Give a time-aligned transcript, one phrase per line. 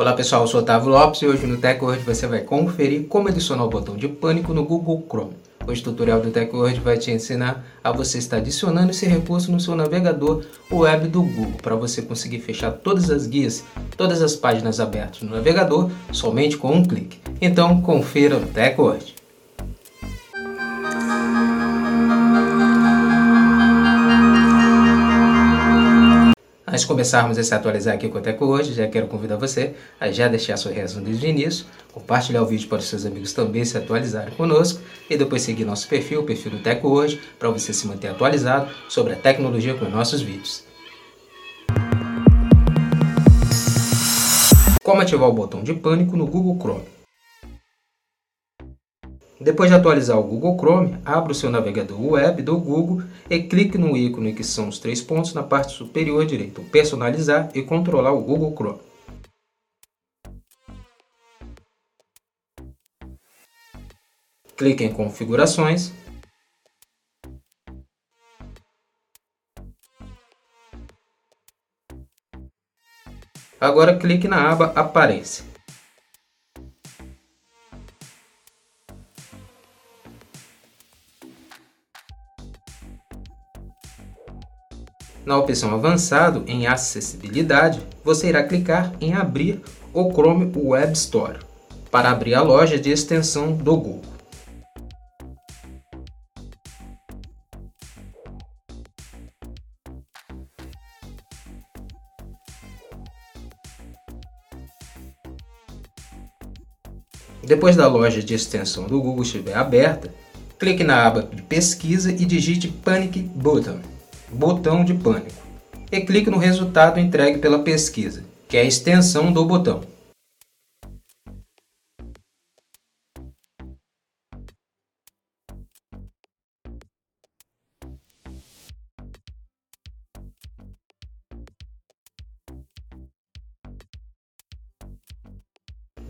[0.00, 3.66] Olá pessoal, eu sou Otávio Lopes e hoje no TechWord você vai conferir como adicionar
[3.66, 5.36] o botão de pânico no Google Chrome.
[5.66, 9.60] Hoje o tutorial do TechWord vai te ensinar a você estar adicionando esse recurso no
[9.60, 10.42] seu navegador
[10.72, 13.62] web do Google para você conseguir fechar todas as guias,
[13.94, 17.18] todas as páginas abertas no navegador somente com um clique.
[17.38, 19.19] Então confira no TechWord.
[26.70, 29.74] Antes de começarmos a se atualizar aqui com o Teco hoje, já quero convidar você
[29.98, 33.32] a já deixar sua reação desde o início, compartilhar o vídeo para os seus amigos
[33.32, 37.50] também se atualizarem conosco e depois seguir nosso perfil, o perfil do Teco hoje, para
[37.50, 40.62] você se manter atualizado sobre a tecnologia com os nossos vídeos.
[44.84, 46.99] Como ativar o botão de pânico no Google Chrome?
[49.42, 53.78] Depois de atualizar o Google Chrome, abra o seu navegador web do Google e clique
[53.78, 58.20] no ícone que são os três pontos na parte superior direita, personalizar e controlar o
[58.20, 58.80] Google Chrome.
[64.58, 65.90] Clique em configurações.
[73.58, 75.49] Agora clique na aba aparência.
[85.24, 89.60] Na opção Avançado, em Acessibilidade, você irá clicar em Abrir
[89.92, 91.38] o Chrome Web Store
[91.90, 94.02] para abrir a loja de extensão do Google.
[107.42, 110.14] Depois da loja de extensão do Google estiver aberta,
[110.58, 113.80] clique na aba de pesquisa e digite Panic Button
[114.32, 115.40] botão de pânico
[115.90, 119.80] e clique no resultado entregue pela pesquisa, que é a extensão do botão.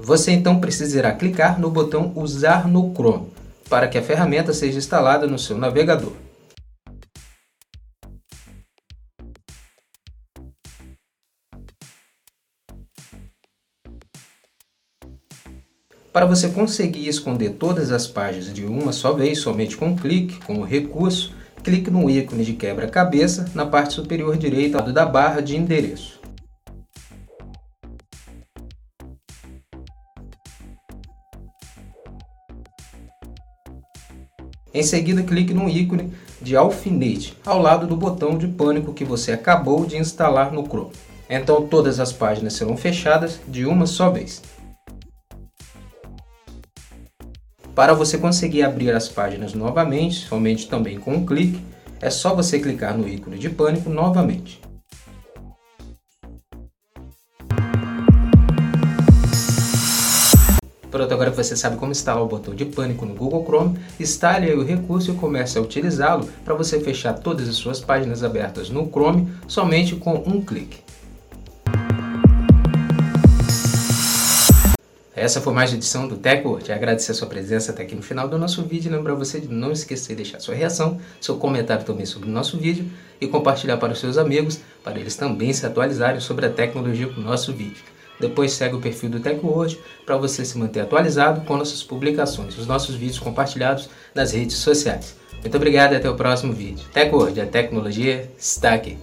[0.02, 3.30] Você então precisará clicar no botão Usar no Chrome
[3.68, 6.12] para que a ferramenta seja instalada no seu navegador.
[16.12, 20.44] Para você conseguir esconder todas as páginas de uma só vez, somente com um clique,
[20.44, 21.32] com o recurso,
[21.62, 26.18] clique no ícone de quebra-cabeça na parte superior direita da barra de endereço.
[34.74, 39.30] Em seguida, clique no ícone de alfinete ao lado do botão de pânico que você
[39.30, 40.90] acabou de instalar no Chrome.
[41.28, 44.42] Então todas as páginas serão fechadas de uma só vez.
[47.80, 51.64] Para você conseguir abrir as páginas novamente, somente também com um clique,
[51.98, 54.60] é só você clicar no ícone de pânico novamente.
[60.90, 64.62] Pronto, agora você sabe como instalar o botão de pânico no Google Chrome, instale o
[64.62, 69.32] recurso e comece a utilizá-lo para você fechar todas as suas páginas abertas no Chrome
[69.48, 70.89] somente com um clique.
[75.20, 76.72] Essa foi mais uma edição do TechWord.
[76.72, 78.90] Agradecer a sua presença até aqui no final do nosso vídeo.
[78.90, 82.56] Lembrar você de não esquecer de deixar sua reação, seu comentário também sobre o nosso
[82.56, 82.86] vídeo
[83.20, 87.20] e compartilhar para os seus amigos, para eles também se atualizarem sobre a tecnologia do
[87.20, 87.84] nosso vídeo.
[88.18, 92.66] Depois segue o perfil do TechWord para você se manter atualizado com nossas publicações, os
[92.66, 95.16] nossos vídeos compartilhados nas redes sociais.
[95.42, 96.86] Muito obrigado e até o próximo vídeo.
[96.94, 98.96] TechWord, a tecnologia está aqui.